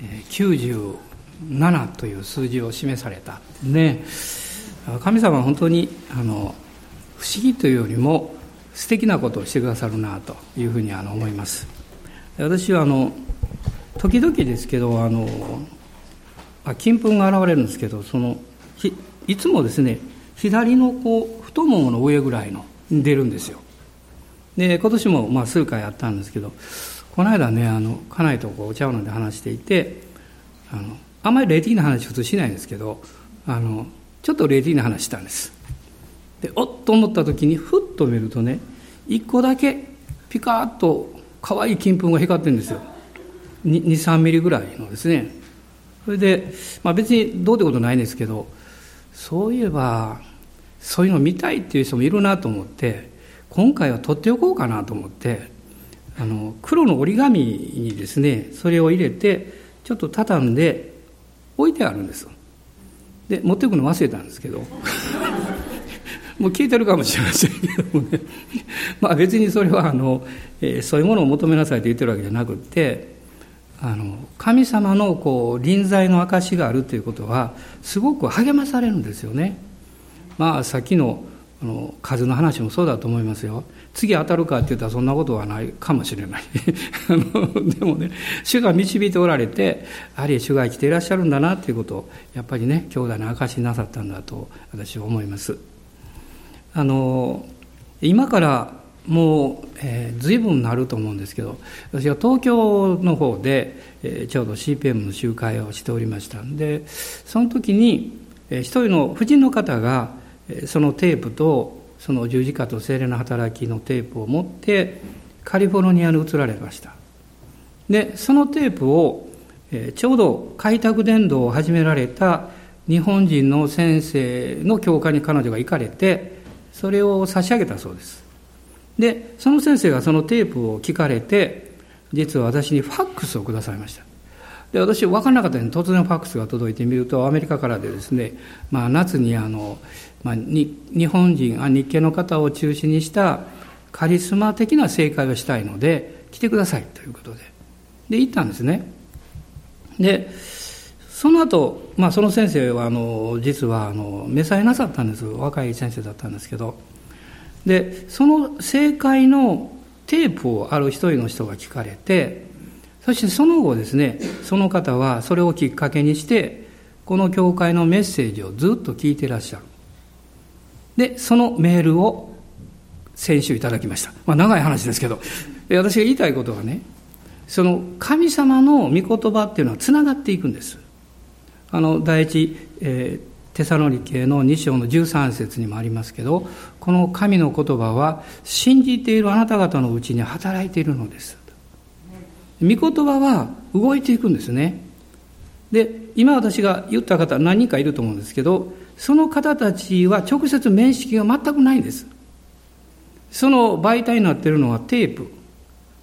[0.00, 3.40] 97という数字を示された。
[3.62, 4.02] で
[5.00, 6.54] 神様は本当にあの
[7.16, 8.34] 不思議というよりも
[8.74, 11.66] 素敵なことをしてくださるなというふうにあの思います。
[12.38, 13.12] 私はあの
[13.98, 15.28] 時々ですけどあの
[16.78, 18.38] 金粉が現れるんですけどその
[19.26, 19.98] いつもですね
[20.36, 23.58] 左のこう太ももの上ぐらいの出るんですよ。
[24.56, 26.52] で今年もまあ数回やったんですけど
[27.18, 30.02] この間ねあの家内とこうお茶を飲んで話していて
[30.72, 33.02] あのあんまり霊的な話普通しないんですけど
[33.44, 33.88] あの
[34.22, 35.52] ちょっと霊的な話したんです。
[36.42, 38.60] でおっと思った時にふっと見るとね
[39.08, 39.86] 一個だけ
[40.28, 42.80] ピカッと可愛い金粉が光ってるんですよ。
[43.66, 45.34] 23ミリぐらいのですね。
[46.04, 46.52] それで、
[46.84, 48.46] まあ、別にどうってことないんですけど
[49.12, 50.20] そういえば
[50.78, 53.10] そういうの見たいっていう人もいるなと思って
[53.50, 55.57] 今回は取っておこうかなと思って
[56.20, 59.52] あの黒の折り紙にですねそれを入れて
[59.84, 60.92] ちょっと畳んで
[61.56, 62.28] 置いてあるんです
[63.28, 64.60] で持っていくの忘れたんですけど
[66.38, 68.20] もう聞いてるかもしれませんけどもね
[69.00, 70.26] まあ別にそれはあの、
[70.60, 73.16] えー、そういうものを求めなさいと言ってるわけじゃなくって
[73.80, 79.56] あの神様のこう臨在の証があるということはすごく励まされるんですよね。
[80.36, 81.24] まあさっきの
[81.62, 83.64] あの数の話もそうだと思いますよ。
[83.98, 86.42] 次当たるかって言ったらそんなことはないかもしれない。
[87.10, 88.12] あのでもね、
[88.44, 95.58] 主が導いておられて、やはり主が生きていらっしゃるんだなっていうことを、やっぱりね、兄弟の証しなさったんだと私は思います。
[96.74, 97.44] あの、
[98.00, 98.72] 今から
[99.08, 101.58] もう、えー、随分なると思うんですけど
[101.92, 108.16] 私は東京の方で、えー、ちょうど CPM の集会をしておりましたんでその時に、
[108.50, 110.10] えー、一人の婦人の方が、
[110.50, 115.00] えー、そのテープとその十字架と精霊の働きのテープを持って
[115.44, 116.94] カリフォルニアに移られました。
[117.88, 119.28] でそのテープを、
[119.72, 122.48] え、ちょうど開拓伝道を始められた
[122.86, 126.38] 日本人の先生の教会に彼女が行かれて
[126.72, 128.24] それを差し上げたそうです。
[128.98, 131.72] でその先生がそのテープを聞かれて
[132.12, 134.08] 実は私にファックスをくださいました。
[134.72, 138.34] で私分からなかったのに突然ファックスが届いてみるとアメリカからでですね、
[138.70, 139.78] まあ、夏にあの、
[140.24, 143.40] まあ、日本人あ日系の方を中心にした
[143.92, 147.40] カリスマ的な正解をしたいので来てくださいということで。
[148.10, 148.90] で行ったんですね。
[149.98, 150.30] で
[151.10, 155.24] その後、まあその先生はあの実はあの召されなさったんです。
[155.24, 156.78] 若い先生だったんですけど。
[157.66, 159.72] でその正解の
[160.06, 162.46] テープをある一人の人が聞かれて
[163.04, 166.66] そしてその後ですねその方はそれをきっかけにして
[167.04, 169.64] この教会のメッセージをずっと聞いてらっしゃる。
[170.98, 172.34] でそのメールを
[173.14, 175.18] 先週いただきました、まあ、長い話ですけど。
[175.76, 176.80] 私が言いたいことはね
[177.46, 180.78] その神様の御言葉っていうのはつながっていくんです。
[181.70, 186.46] あの第一、えー、テサロニケの2章の13節にもありますけど
[186.80, 191.36] この神の言葉は信じているあなた方のうちに働いているのです。
[192.60, 194.82] 御言葉は動いていくんですね。
[195.72, 202.06] で今私が言った方何人かいると思うんですけどその方たちは直接面識が全くないんです。
[203.30, 205.30] その媒体になっているのはテープ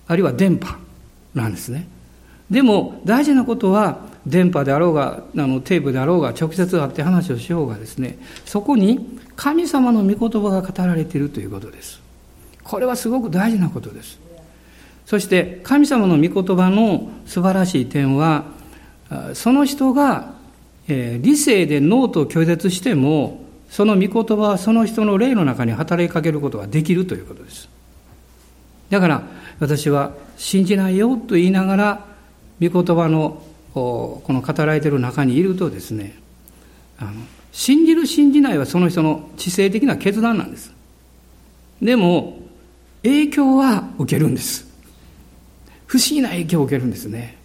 [0.07, 0.78] あるいは電波
[1.34, 1.88] なんですね。
[2.50, 12.01] でも大事なことは電波であろうがあのテープであろうが直接会って話をしようがですねそこに神様の御言葉が語られているということです。
[12.63, 14.19] これはすごく大事なことです。
[15.05, 18.45] そして神様の御言葉の素晴らしい点は
[19.34, 20.34] その人が
[20.88, 27.69] 理性でノートを拒絶してもその御言葉はその人の霊の中に働きかけることができるということです。
[28.90, 29.23] だから
[29.59, 32.06] 私は信じないよと言いながら
[32.62, 33.41] 御言葉の
[33.73, 36.18] この語られている中にいるとですね
[37.00, 37.12] あの
[37.52, 40.72] 信じる信じないはその人の知性的な決断なんです。
[41.81, 42.40] でも
[43.03, 44.66] 影響は受けるんです。
[45.88, 47.38] 不思議な影響を受けるんですね。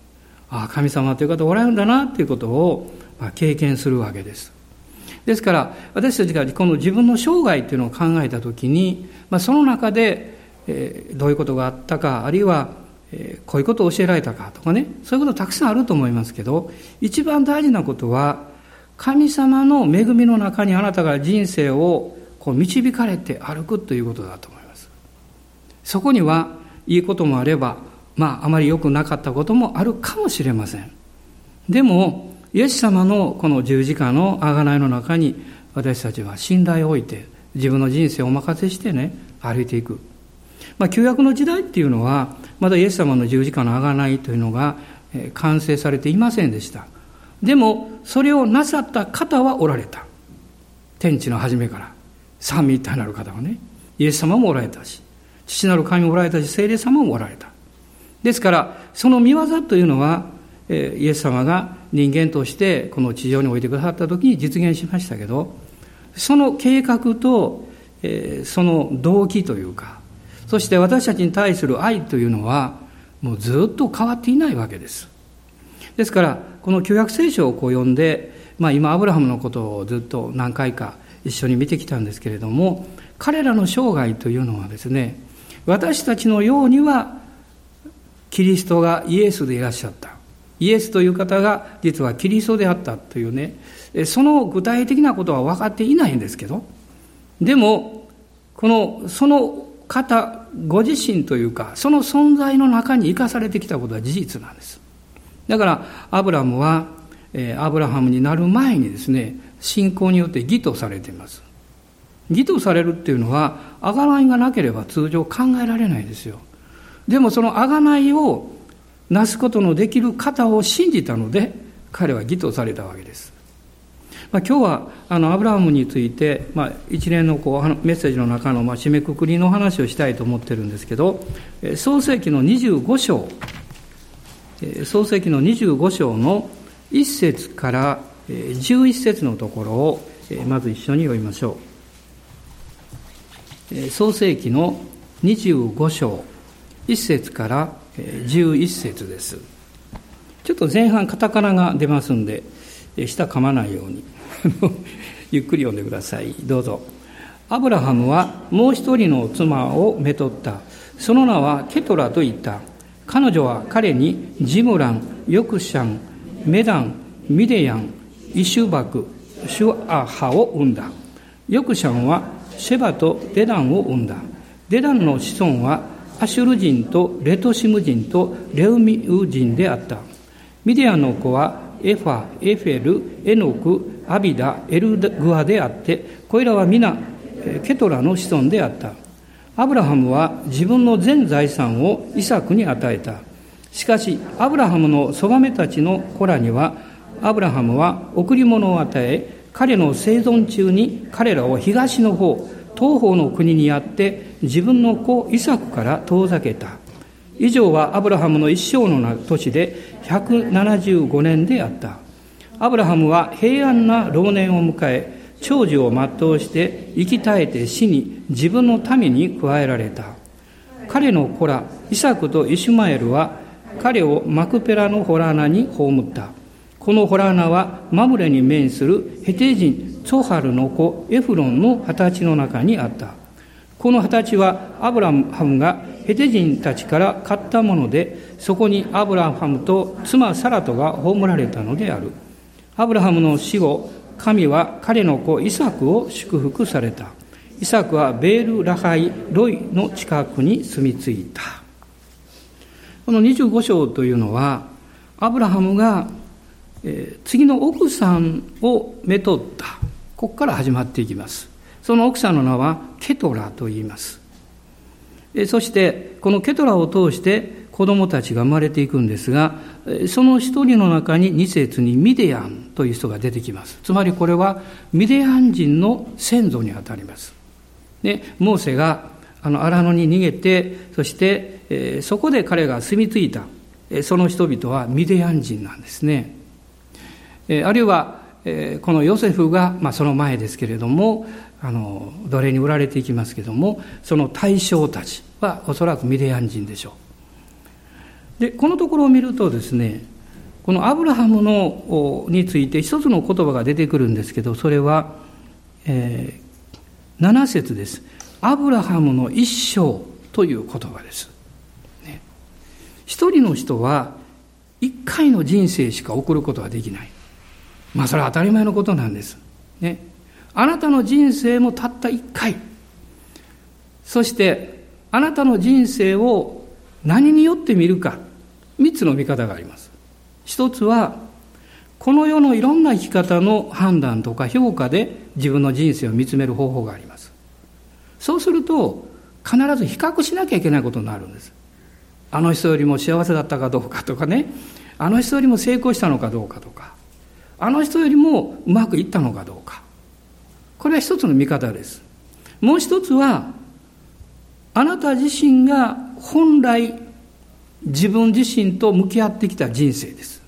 [0.50, 2.92] ああ神様という方おられるんだなということを
[3.34, 4.52] 経験するわけです。
[5.26, 12.80] ですから私たちがこの自分の生涯というのを考えた時に、まあ、その中で、えー、どういうことがあったかあるいは
[13.12, 16.70] えこういうことを教えられたかとかねそういうことたくさんあると思いますけど
[17.00, 18.48] 一番大事なことは
[18.96, 24.90] 神様の恵みの中にあなたが人生をこう導かれて歩くということだと思います。
[25.84, 26.48] そこには
[26.86, 27.78] いいこともあれば
[28.16, 30.92] まああまり良くなかったこともあるかもしれません。
[31.68, 35.40] でもイエス様のこの十字架の贖いの中に
[35.74, 40.00] 私たちは信頼を置いて自分の人生をお任せしてね歩いていく。
[40.78, 44.76] まあ、旧約の時代っていうのはまだイエス様の十字架の贖いというのが
[45.34, 46.86] 完成されていませんでした。
[47.42, 50.04] でもそれをなさった方はおられた。
[50.98, 51.92] 天地の初めから
[52.40, 53.58] 三位一体なる方はね
[53.98, 55.02] イエス様もおられたし
[55.46, 57.48] 父なる神もおられたし聖霊様もおられた。
[58.22, 60.26] ですからその見業というのは
[60.70, 65.56] イエス様が人間としてこの地上に置いてくださった時に実現しましたけど
[66.14, 67.68] その計画と
[68.44, 69.98] その動機というか
[70.46, 72.78] そして私たちに対する愛というのは
[73.20, 75.08] もうずっと変わっていないわけです。
[75.96, 80.94] ですからこの旧約聖書をこう読んで、まあ、今アブラハムのことをずっと何回か
[81.24, 82.86] 一緒に見てきたんですけれども
[83.18, 85.20] 彼らの生涯というのはですね
[85.66, 87.18] 私たちのようには
[88.30, 90.19] キリストがイエスでいらっしゃった。
[90.60, 93.56] イエスという方が実はキリストであったというね
[94.04, 96.64] その具体的なことは分かっていないんですけど
[97.40, 98.08] でも
[98.54, 104.80] このその方ご自身というかその存在の中に生かされてきたことは事実なんです。
[105.48, 106.86] だからアブラムは
[107.58, 111.42] アブラハムになる前にですね信仰によって義とされています。
[112.30, 116.38] 義とされるっていうのは贖いがなければ通常考えられないですよ。
[117.08, 118.52] でもその贖いを
[119.10, 121.52] なすことのできる方を信じたので
[121.92, 123.32] 彼は義とされたわけです、
[124.30, 131.24] まあ、今日はあのアブラハムについて、まあ、一連のこうメッセージの中のまあ締めくくりの話をしたいと思ってるんですけど
[131.76, 133.28] 創世紀の25章
[134.84, 136.48] 創世紀の25章の
[136.92, 140.00] 1節から11節のところを
[140.46, 141.56] まず一緒に読みましょ
[143.72, 143.90] う。
[143.90, 144.80] 創世紀の
[145.24, 146.24] 25章
[146.88, 149.38] 1節から11節です。
[150.44, 152.42] ちょっと前半カタカナが出ますんで
[153.06, 154.04] 下噛まないように。
[155.30, 156.34] ゆっくり読んでください。
[156.44, 156.80] どうぞ。
[157.48, 160.60] アブラハムはもう一人の妻をめとった。
[160.98, 162.60] その名はケトラと言った。
[163.06, 165.98] 彼女は彼にジムラン、ヨクシャン、
[166.46, 166.94] メダン、
[167.28, 167.90] ミデヤン、
[168.34, 169.06] イシュバク、
[169.48, 170.84] シュアハを生んだ。
[171.48, 172.22] ヨクシャンは
[172.56, 174.16] シェバとデダンを生んだ。
[174.68, 175.82] デダンの子孫は
[176.20, 179.98] アシュル人とレトシム人とレウミウ人であった。
[180.64, 186.96] ミディアンの子はエファ、エフェル、エノク、アビダ、エルダアであって、これらは皆
[187.64, 188.92] ケトラの子孫であった。
[189.56, 193.14] アブラハムは自分の全財産をイサクに与えた。
[193.72, 196.74] しかし、アブラハムのそばめたちの子らには、
[197.22, 202.48] アブラハムは贈り物を与え、彼の生存中に彼らを東の方、
[202.80, 206.78] 東方の国にやって自分の子イサクから遠ざけた。
[207.38, 211.98] 以上はアブラハムの一生の年で175年であった。
[212.58, 220.04] アブラハムは平安な老年を迎え、長寿を全うして生き絶えて死に自分の民に加えられた。
[220.88, 223.32] 彼の子ら、イサクとイシュマエルは
[223.82, 226.39] 彼をマクペラのホラーナに葬った。
[226.80, 233.12] このホラーナはマムレに面するヘテ人ツォハルの子エフロンの二十歳の中にあった。
[233.78, 242.12] この二十歳はアブラハムがヘテ人たちから買ったもので、そこにアブラハムと妻サラトが葬られたのである。
[242.76, 247.10] アブラハムの死後、神は彼の子イサクを祝福された。
[247.60, 251.42] イサクはベール・ラハイ・ロイの近くに住み着いた。
[253.04, 254.66] この25章というのは、
[255.18, 256.08] アブラハムが、
[256.84, 259.66] えー、次の奥さんをめとった。
[260.16, 261.48] ここから始まっていきます。
[261.82, 264.20] その奥さんの名はケトラと言います。
[265.46, 269.54] そして、このケトラを通して子供たちが生まれていくんですが、
[270.08, 273.78] その一人の中に2節にミディアンという人が出てきます。
[273.82, 274.60] つまりこれは
[274.92, 277.32] ミディアン人の先祖にあたります。
[278.02, 279.10] で、モーセが
[279.42, 283.44] あの荒野に逃げて、そして、えー、そこで彼が住み着いた、
[283.90, 286.39] え、その人々はミディアン人なんですね。
[287.50, 291.26] え、あるいは、え、このヨセフが、まあ、その前ですけれども、
[291.62, 296.94] あの奴隷に売られていきますけどもその対象たちはおそらくミディアン人でしょ
[298.38, 300.02] うでこのところを見るとですね
[300.62, 305.14] このアブラハムのについて一つの言葉が出てくるんですけどそれは、
[305.86, 308.02] えー、7節です。
[308.42, 311.30] アブラハムの一生という言葉です。
[312.04, 312.20] ね、
[313.06, 314.12] 一人の人は
[314.82, 317.10] 一回の人生しか送ることはできない。
[317.94, 319.38] まあそれは当たり前のことなんです。
[319.80, 319.98] ね。
[320.54, 322.56] あなたの人生もたった一回。
[324.04, 326.66] そしてあなたの人生を
[327.04, 328.18] 何によって見るか。
[328.80, 329.90] 3つの見方があります。
[330.44, 331.16] 一つは、
[331.98, 337.30] この世のいろんな生き方の判断とか評価で自分の人生を見つめる方法があります。
[338.18, 339.06] そうすると、
[339.44, 341.52] 必ず比較しなきゃいけないことになるんです。
[342.30, 344.46] あの人よりも幸せだったかどうかとかね、
[344.98, 346.89] あの人よりも成功したのかどうかとか
[347.60, 349.82] あの人よりもうまくいったのかどうか。
[350.78, 352.02] これは一つの見方です。
[352.60, 353.52] もう一つは
[354.72, 356.98] あなた自身が本来
[357.84, 360.42] 自分自身と向き合ってきた人生です。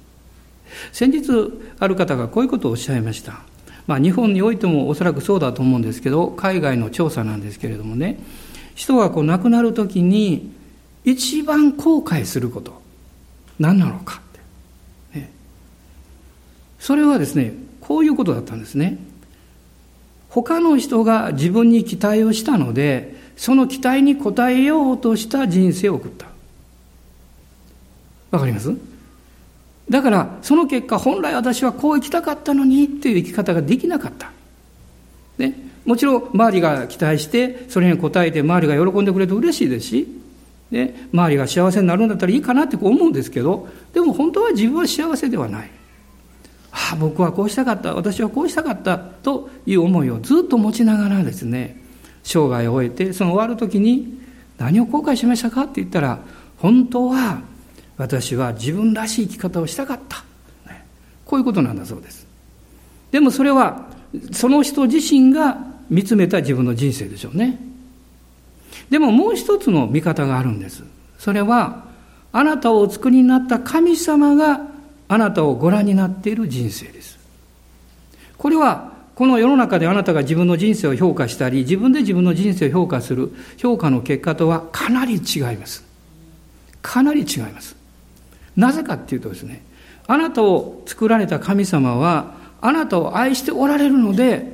[0.93, 3.41] 先日ある方がこういうことをおっしゃいました。
[3.87, 8.19] まあ、日本においてもおそらくそうだと思うんですけど海外の調査なんですけれどもね。
[8.75, 10.51] 人がこう亡くなる時に
[11.05, 12.81] 一番後悔すること
[13.59, 14.23] 何なのか、
[16.83, 18.99] それはですねこういうことだったんですね。
[20.29, 26.27] 他の人が自分に期待をしたのでその期待に応えようとした人生を送った。
[28.33, 28.75] わかります？
[29.89, 34.33] だからその結果本来私はこう生きたかったのにっていう生き方ができなかった、
[35.39, 40.09] ね、もちろん周りが期待してそれに応えて周りが喜んでくれると嬉しいですし、
[40.71, 45.71] ね、周りが幸せになるんだったらいいかなって思うんですけどでも本当は自分は幸せではない。
[46.73, 51.81] ああ僕はこうしたかった私はこうしたかったという思いをずっと持ちながらですね
[52.25, 54.21] 生涯を終えてその終わる時に
[54.59, 56.19] 何を後悔しましたかって言ったら
[56.59, 57.43] 本当は
[57.97, 60.25] 私は自分らしい生き方をしたかった、
[61.25, 62.27] こういうことなんだそうです。
[63.11, 63.87] でもそれは
[64.33, 65.59] その人自身が
[65.91, 67.61] 見つめた自分の人生でしょうね。
[68.91, 70.85] でももう一つの見方があるんです。
[71.19, 71.85] それは
[72.33, 74.61] あなたをお作りになった神様が
[75.13, 77.19] あなたをご覧になっている人生です。
[78.39, 85.85] これはこの世の中であなたが自分の人生を評価したり自分で自分の人生を評価する評価の結果とはかなり違います。
[86.81, 87.77] かなり違います。
[88.57, 89.63] なぜかっていうとですね、
[90.07, 94.51] あなたを作られた神様は、あなたを愛しておられるので、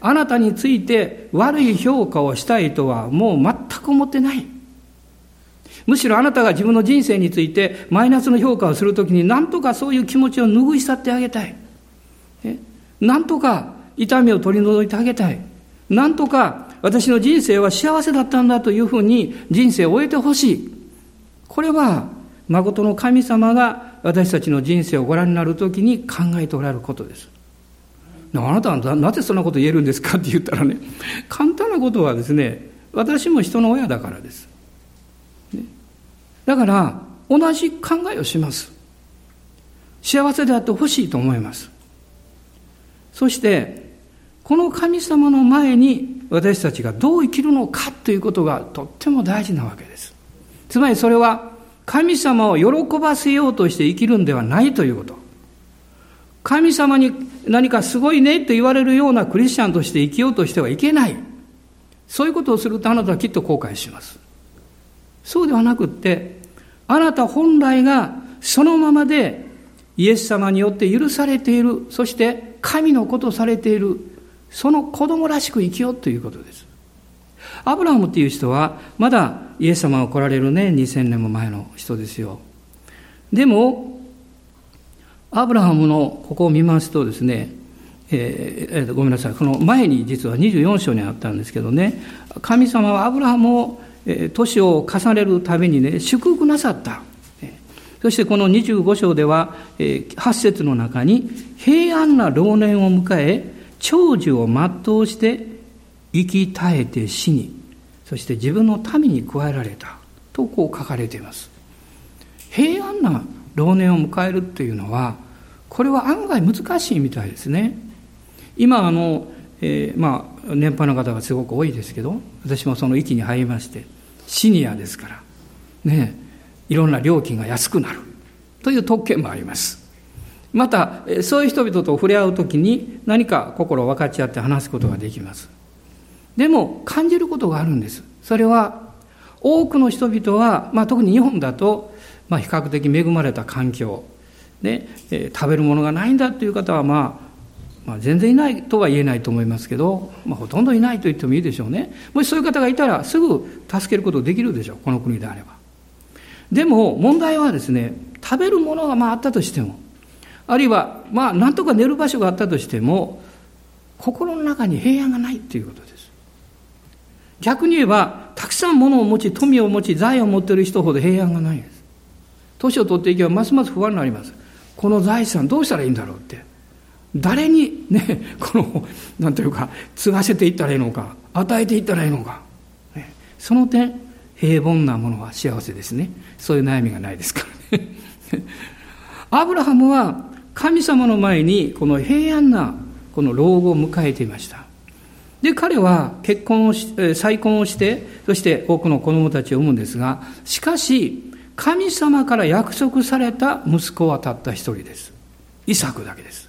[0.00, 4.44] あなたについて悪い評価をしたいとはもう全く思ってない。
[5.86, 11.54] むしろあなたが自分の人生についてマイナスの評価をするときに何とかそういう気持ちを拭い去ってあげたい。
[13.00, 15.40] 何とか痛みを取り除いてあげたい。
[15.88, 20.74] 何とか私の人生は幸せだったんだというふうに人生を終えてほしい。
[21.48, 22.08] これは
[22.48, 27.28] 誠の神様が私たちの人生をご覧になるときに考えておられることです。
[28.34, 30.76] あなたはなぜそんなこと言えるんですかって言ったらね、
[31.28, 34.48] 簡単なことはですね、私も人の親だからです。
[36.46, 38.72] だから、同じ考えをします。
[40.02, 41.70] 幸せであってほしいと思います。
[43.12, 43.90] そして、
[44.42, 50.14] この神様の前に私たちがどう生きるのかということがとっても大事なわけです。
[50.68, 51.50] つまりそれは
[51.84, 55.18] 神様を喜ばせようとして生きるんではないということ。
[56.44, 57.12] 神様に
[57.46, 61.16] 何かすごいねと言われるようなクリスチャンとして生きようとしてはいけない。
[62.06, 64.19] そういうことをするとあなたはきっと後悔します。
[65.24, 66.40] そうではなくって、
[66.86, 69.46] あなた本来がそのままで
[69.96, 73.98] イエス様によって許されている、そして神のことされている、
[74.50, 76.66] その子供らしく生きようということです。
[77.64, 82.40] アブラハムっていう人は、まだイエス様が来られるね、2000年も前の人ですよ。
[83.32, 84.00] でも、
[85.30, 87.52] アブラハムのここを見ますとですね、
[88.10, 92.02] えー、ごめんなさい、この前に実は24章にあったんですけどね、
[92.42, 93.80] 神様はアブラハムを、
[94.32, 97.02] 年を重ねるためにね、祝福なさった。
[98.02, 105.46] そしてこの25章では、8節の中に、平安な老年を迎え、長寿を全うして
[106.12, 107.54] 生き絶えて死に
[108.04, 109.98] そして自分の民に加えられた
[110.32, 111.50] とこう書かれています
[112.50, 115.16] 平安な老年を迎えるっていうのは
[115.68, 117.76] これは案外難しいみたいですね
[118.56, 119.26] 今あの、
[119.60, 123.84] えー、まあ年配の方がすごく多いですけど私もその域に入りまして
[124.26, 125.22] シニアですから
[125.84, 126.14] ね
[126.68, 128.00] いろんな料金が安くなる
[128.62, 129.88] という特権もあります
[130.52, 135.48] またそういう人々と触れ合う時に何か心を分かち合って話すことができます
[136.36, 138.02] でも感じることがあるんです。
[138.22, 138.92] それは
[139.42, 141.94] 多くの人々は、まあ、特に日本だと、
[142.28, 144.04] まあ、比較的恵まれた環境
[144.62, 147.29] で、え、食べるものがないんだという方は、まあ、
[147.90, 155.54] まあ全然いないとは言えないと思いますけど、まあ、ほとんどいないと言ってもいいでしょうねもしそういう方がいたらすぐ助けることできるでしょうこの国であれば
[156.52, 159.78] でも問題はですね食べるものがまああったとしても
[160.46, 163.22] あるいはまあなんとか寝る場所があったとしても
[163.98, 165.90] 心の中に平安がないということです
[167.40, 171.82] 逆に言えば、たくさん物を持ち、富を持ち、財を持っている人ほど平安がないんです。
[172.58, 174.34] 年を取っていけばますます不安になります。
[174.76, 176.49] この財産どうしたらいいんだろうって。
[177.14, 178.88] 誰にね、 この、
[179.18, 182.40] なんというか、継がせていったらいいのか、与えていったらいいのか。
[182.94, 183.94] ね、その点、
[184.36, 186.10] 平凡なものは幸せですね。
[186.38, 187.88] そういう悩みがないですからね。
[189.30, 190.24] アブラハムは
[190.54, 192.74] 神様の前にこの平安な
[193.12, 194.64] この老後を迎えていました。
[195.42, 205.12] で、彼は結婚をし、再婚をして、そして多くの子供たちを産むんですが、しかし、神様から約束された息子はたった一人です。
[205.66, 206.39] イサクだけです。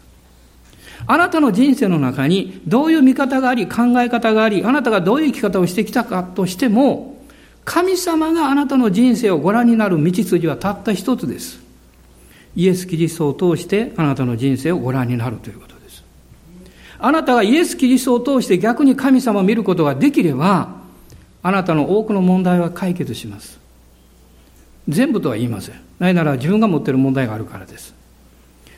[1.08, 7.22] あなたの人生の中にどういう見方があり、考え方があり、あなたがどういう生き方をしてきたかとしても、
[7.66, 11.60] 神様があなたの人生をご覧になる道筋はたった一つです。
[12.56, 16.04] イエス・キリストを通してあなたの人生をご覧になるということです。
[17.00, 20.82] あなたがイエス・キリストを通して逆に神様を見ることができれば、
[21.44, 23.60] あなたの多くの問題は解決します。
[24.88, 25.76] 全部とは言いません。
[26.00, 27.94] なぜなら自分が持っている問題があるからです。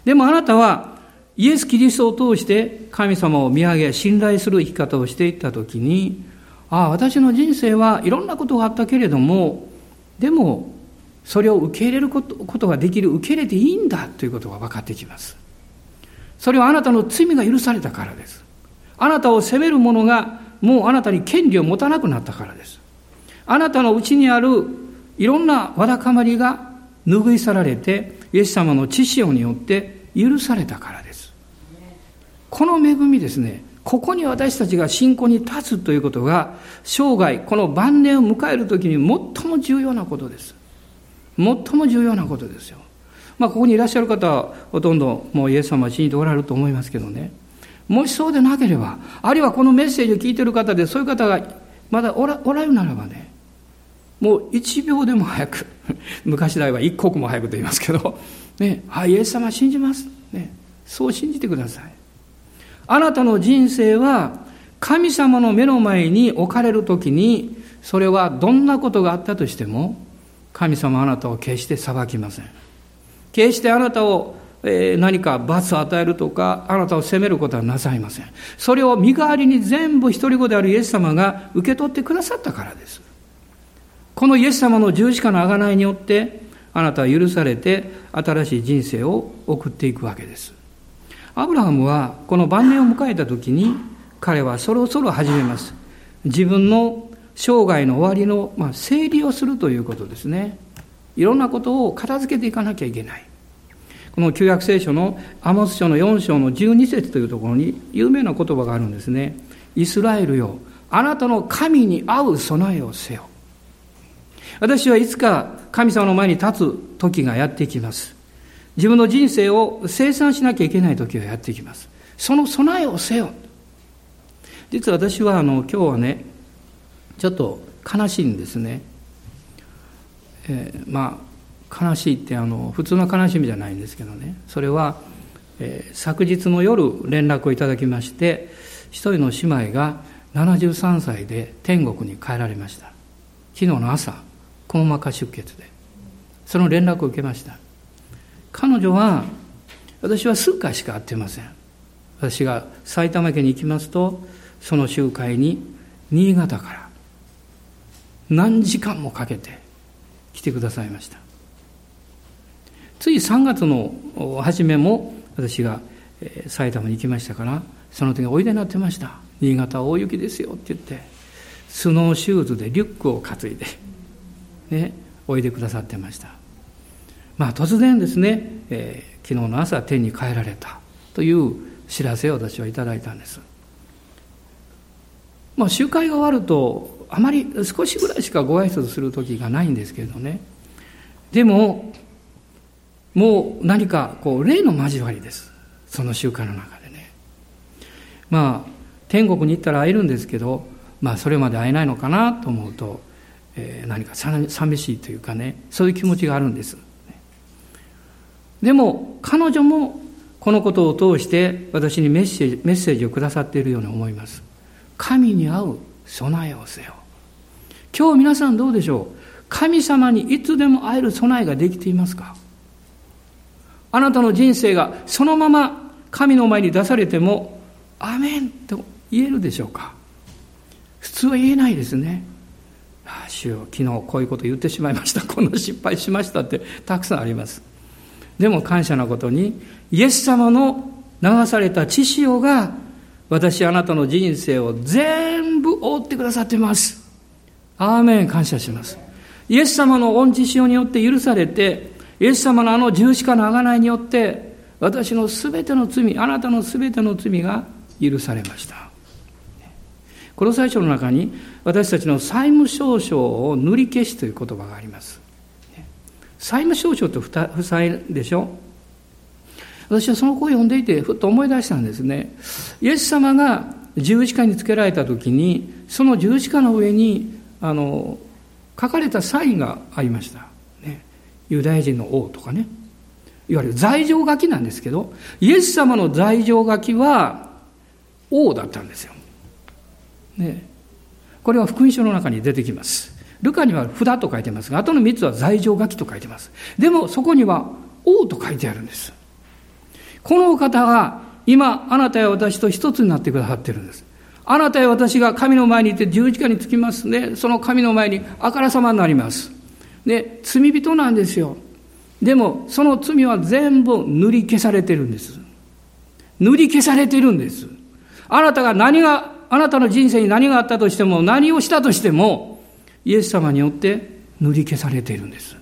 [0.05, 0.92] でもあなたは
[1.35, 6.23] イエス・キリストを通して神様を見上げ、信頼する生き方をしていったときに、
[6.69, 9.67] ああ、私の人生はいろんなことがあったけれども、
[10.19, 10.73] でも、
[11.25, 15.37] それを受け入れることができる、受け入れていいんだということが分かってきます。
[16.37, 18.43] それはあなたの罪が許されたからです。
[18.97, 22.79] あなたを責める者がもうあなたに権利を持たなくなったからです。
[23.45, 24.65] あなたのうちにある
[25.17, 26.71] いろんなわだかまりが
[27.07, 31.12] 拭い去られて、イエス様の知識によって許されたからです。
[32.53, 40.53] この恵みですね、ここに私たちが信仰に立つということが、生涯、この晩年を迎えるときに最も重要なことです。
[41.35, 42.77] 最も重要なことですよ。
[43.39, 47.31] まあ、ここにいらっしゃる方は、ほとんどもうイエス様は信じておられると思いますけどね。
[47.87, 51.41] もしそうでなければ、あるいはこのメッセージを聞いている方で、そういう方が
[51.89, 53.31] まだおらおられるならばね、
[54.19, 55.65] もう一秒でも早く、
[56.23, 58.19] 昔代は一刻も早くと言いますけど、
[58.59, 60.07] ね、はい、イエス様信じます。
[60.31, 60.53] ね、
[60.85, 62.02] そう信じてください。
[62.87, 64.39] あなたの人生は
[64.79, 69.97] 神様の目の前に置かれるときに、それはどんなことがあったとしても、
[70.51, 72.45] 神様あなたを決して裁きません。
[73.31, 78.25] 決してあなたを何か罰を与えるとか、あなたを責めることはなさいません。
[78.57, 83.01] それを身代わりに全部一人子であるイエス様が受け取ってくださったからです。
[84.15, 86.43] このイエス様の十字架の贖いによって、
[86.73, 90.53] あなたは許されて新しい人生を送っていくわけです。
[91.35, 93.75] アブラハムはこの晩年を迎えた時に
[94.19, 95.73] 彼はそろそろ始めます。
[96.25, 100.57] 自分の生涯の終わりの、まあ、整理をするということですね。
[101.15, 103.25] いろんなことを片付けていかなきゃいけない。
[104.13, 109.35] この旧約聖書のアモス書の4章の12節というところに有名な言葉があるんですね。
[109.75, 110.59] イスラエルよ、
[110.91, 113.27] あなたの神に合う備えをせよ。
[114.59, 118.15] 私はいつか神様の前に立つ時がやってきます。
[118.75, 121.89] 自分の人生を生産しなきゃいけない時がやってきます。
[122.17, 123.31] その備えをせよ。
[124.71, 126.25] 実は私はあの今日はね、
[127.17, 128.81] ちょっと悲しいんですね。
[130.47, 131.33] えー、まあ
[131.85, 134.97] 悲しいってあの普通の悲しみじゃないんですけどねそれは、
[135.59, 138.53] えー、昨日の夜連絡をいただきまして
[138.91, 140.01] 一人の姉妹が
[140.35, 142.87] 73歳で天国に帰られました
[143.53, 144.13] 昨日の朝
[144.67, 145.69] くも膜下出血で
[146.45, 147.57] その連絡を受けました
[148.53, 149.25] 彼女は
[150.01, 151.49] 私は数回しか会ってません。
[152.19, 154.21] 私が埼玉県に行きますと
[154.61, 155.61] その集会に
[156.11, 156.89] 新潟から
[158.29, 159.59] 何時間もかけて
[160.31, 161.17] 来てくださいました。
[162.99, 163.93] つい3月の
[164.41, 165.81] 初めも私が
[166.47, 167.61] 埼玉に行きましたから
[167.91, 169.17] その時おいでになってました。
[169.41, 171.01] 新潟大雪ですよって言って
[171.67, 173.65] スノーシューズでリュックを担いで
[174.69, 174.93] ね、
[175.27, 176.42] おいでくださってました。
[177.37, 180.79] まあ突然ですね、えー、昨日の朝天に帰られた
[181.13, 181.53] という
[181.87, 183.39] 知らせを私はいただいたんです。
[185.55, 190.39] まあ集会が終わるとあまり少しぐらいしかご挨拶する時がないんですけどね。
[191.31, 191.93] でも、
[193.13, 195.51] もう何かこう霊の交わりです。
[195.87, 197.11] その習慣の中でね。
[198.29, 198.69] まあ
[199.07, 200.65] 天国に行ったら会えるんですけど、
[201.01, 203.01] まあそれまで会えないのかなと思うと、
[203.55, 206.77] えー、何か寂しいというかねそういう気持ちがあるんです
[208.63, 209.99] でも彼女も
[210.39, 214.41] このことを通して私にメッセージメッセージをくださっているように思います。
[214.97, 216.93] 神に合う備えをせよ。
[217.97, 219.43] 今日皆さんどうでしょう？
[219.49, 222.35] 神様にいつでも会える備えができていますか？
[223.91, 227.59] あなたの人生がそのまま神の前に出されても
[227.99, 229.93] 「アメン」と言えるでしょうか？
[230.99, 232.23] 普通は言えないですね。
[233.05, 235.21] ああ主よ昨日こういうこと言ってしまいました。
[235.21, 237.72] こんな失敗しましたってたくさんあります。
[238.43, 239.57] でも感謝なことに
[239.89, 242.73] イエス様の流された血潮が
[243.29, 247.09] 私あなたの人生を全部覆ってくださってます。
[247.77, 248.27] アーメン。
[248.27, 248.97] 感謝します。
[249.47, 257.63] イエス様の恩知潮によって許されてイエス様のあの十字架の贖いによって私のすべての罪あなたのすべての罪が
[258.01, 258.89] 許されました。
[260.35, 261.31] この最初の中に
[261.63, 265.22] 私たちの債務証書を塗り消しという言葉があります。
[266.43, 268.49] 債務証書って負債でしょ？
[269.87, 272.35] 私はその声を読んでいてふっと思い出したんですね。
[272.81, 278.17] イエス様が十字架につけられた時にその十字架の上にあの
[278.79, 280.47] 書かれたサインがありました、
[280.81, 281.05] ね、
[281.47, 282.67] ユダヤ人の王とかね。
[283.47, 283.73] いわゆる。
[283.73, 287.51] 罪状書きなんですけどイエス様の罪状書きは
[288.29, 289.13] 王だったんですよ、
[290.37, 290.67] ね、
[291.41, 293.12] これは福音書の中に出てきます。
[293.43, 297.69] ルカには札と書いてますがあとの3つは罪状書きと書いてますでもそこには
[298.03, 299.13] 王と書いてあるんです
[300.23, 304.03] この方が今あなたや私と一つになってくださってるんです
[304.45, 307.35] あなたや私が神の前にいて十字架につきますね。
[307.35, 309.51] その神の前にあからさまになります。
[310.05, 311.55] で、罪人なんですよ。
[312.21, 315.39] でも、その罪は全部塗り消されてるんです。
[316.39, 317.67] 塗り消されてるんです。
[318.27, 322.52] あなたが何が、あなたの人生に何があったとしても、何をしたとしても、
[323.05, 325.55] イエス様によって塗り消されているんです。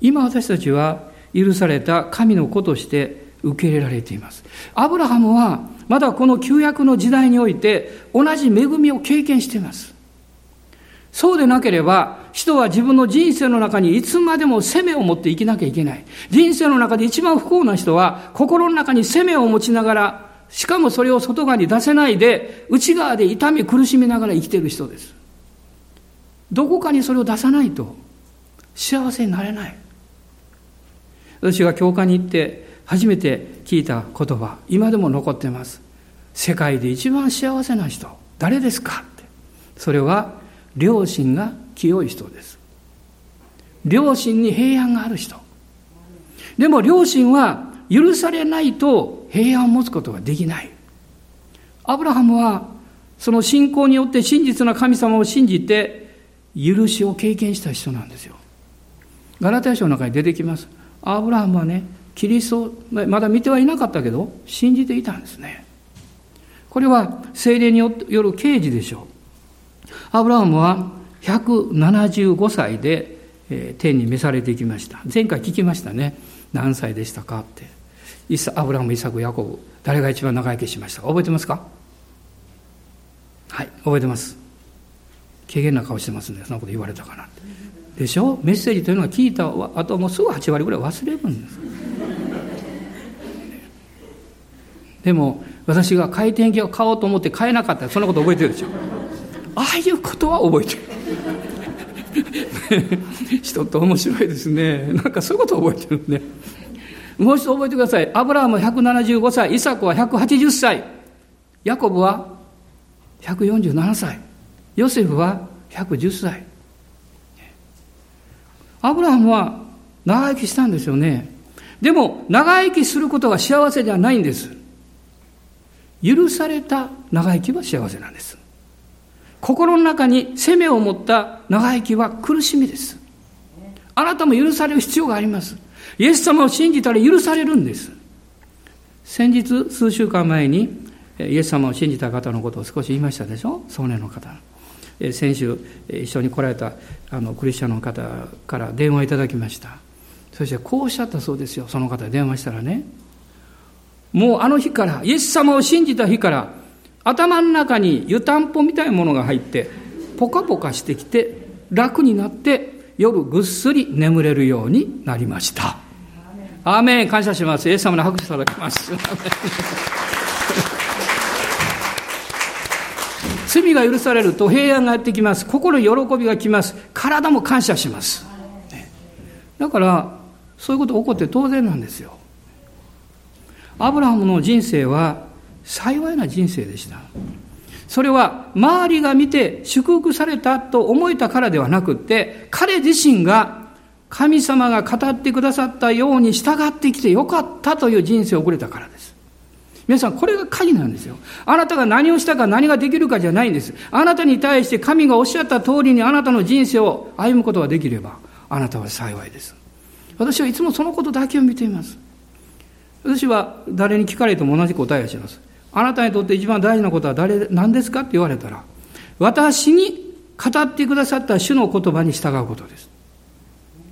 [0.00, 4.44] 今私たちは許された神の子として受け入れられています。
[4.74, 9.94] アブラハムはまだこの旧約の時代において同じ恵みを経験しています。
[11.12, 16.04] そうでなければ人は自分の人生の中にいつまでも責めを持って生きなきゃいけない。
[16.30, 25.19] 人生の中で一番不幸な人は心の中に責めを持ちながらしかもそれを外側に出せないで内側で痛み苦しみながら生きている人です。
[26.52, 27.94] どこかにそれを出さないと
[28.74, 29.76] 幸せになれない。
[31.40, 35.80] 私が教会に行って初めて聞いた言葉今でも残ってます。
[36.34, 38.08] 世界で一番幸せな人
[38.38, 39.04] 誰ですか？
[39.06, 39.24] って。
[39.76, 40.34] それは
[40.76, 42.58] 良心が清い人です。
[43.86, 45.36] 良心に平安がある人。
[46.58, 50.70] でも良心は許されないと平安を持つことができない。
[51.84, 52.68] アブラハムは
[53.18, 56.09] その信仰によって真実な神様を信じて
[56.56, 58.36] 許しを経験した人なんですよ。
[59.40, 60.68] ガラテヤ書の中に出てきます。
[61.02, 61.84] アブラハムはね
[62.14, 65.64] キリストまだ見てはいなかったけど信じていたんですね。
[66.68, 69.06] これは精霊による刑事でしょう。
[70.12, 73.16] アブラハムは175歳で
[73.78, 75.00] 天に召されていきました。
[75.12, 76.16] 前回聞きましたね。
[76.52, 77.68] 何歳でしたかって。
[78.54, 79.58] アブラハムイサクヤコブ。
[79.82, 81.08] 誰が一番長生きしましたか？
[81.08, 81.66] 覚えてますか？
[83.48, 84.36] はい覚えてます。
[85.50, 87.28] 軽減な顔してますねそんなこと言われたかな
[87.98, 88.38] でしょ？
[88.42, 91.58] メッセージというのは聞いたあともうすぐ8割ぐらい忘れるんです。
[95.02, 97.86] でも私が回転機を買おうと思って買えなかった。
[97.86, 98.68] らそんなこと覚えてるでしょ？
[99.56, 100.80] ああいうことは覚えてる。
[103.42, 104.92] 人って面白いですね。
[104.92, 106.22] なんかそういうこと覚えてるね
[107.18, 108.10] もう一度覚えてください。
[108.14, 110.84] アブラハム175歳イサクは180歳。
[111.64, 112.28] ヤコブは
[113.22, 114.18] 147歳。
[114.76, 116.44] ヨセフは110歳
[118.82, 119.60] アブラハムは
[120.04, 121.28] 長生きしたんですよね
[121.80, 124.60] でも長生きすることが幸せではないんです
[126.02, 128.38] 許された長生きは幸せなんです。
[129.40, 132.98] 心の中に責めを持った長生きは苦しみです。
[133.94, 135.56] あなたも許される必要があります。
[135.98, 137.92] イエス様を信じたら許されるんです。
[139.04, 140.70] 先日、数週間前に、
[141.18, 143.62] イエス様を信じた方のことを少し言いましたでしょ？
[143.68, 144.30] 壮年の方。
[145.12, 145.58] 先週、
[145.88, 146.72] 一緒に来られた
[147.10, 148.02] あのクリスチャンの方
[148.46, 149.78] から電話いただきました。
[150.32, 151.66] そしてこうおっしゃったそうですよ。
[151.68, 152.84] その方に電話したらね。
[154.12, 156.52] もうあの日から、イエス様を信じた日から、
[157.04, 159.70] 頭の中に湯たんぽみたいなものが入って、
[160.18, 165.78] ポカポカしてきて、楽になって、夜ぐっすり眠れるようになりました。
[166.64, 167.68] アーメン感謝します。
[167.70, 168.92] イエス様の拍手いただきます。
[173.50, 175.44] 罪が許されると平安がやってきます。
[175.44, 176.76] 心喜びが来ます。
[176.94, 178.24] 体も感謝します。
[179.58, 180.18] だから、
[180.56, 182.16] そういうこと起こって当然なんですよ。
[183.76, 185.24] アブラハムの人生は
[185.64, 186.98] 幸いな人生でした。
[187.88, 193.62] それは周りが見て祝福されたと思えたからではなくって、彼自身が
[194.08, 199.09] 神様が語ってくださったように従ってきてよかったという人生を送れたからです。
[199.90, 201.16] 皆さん、これが鍵なんですよ。
[201.44, 203.74] あなたが何をしたか何ができるかじゃないんです。
[203.90, 208.16] あなたに対して神がおっしゃった通りにあなたの人生を歩むことができれば、
[208.48, 209.52] あなたは幸いです。
[210.16, 211.98] 私はいつもそのことだけを見ています。
[213.02, 215.40] 私は誰に聞かれても同じ答えをします。
[215.72, 218.62] あなたにとって一番大事なことは誰、何ですかって言われたら、
[219.18, 222.88] 私に語ってくださった主の言葉に従うことです。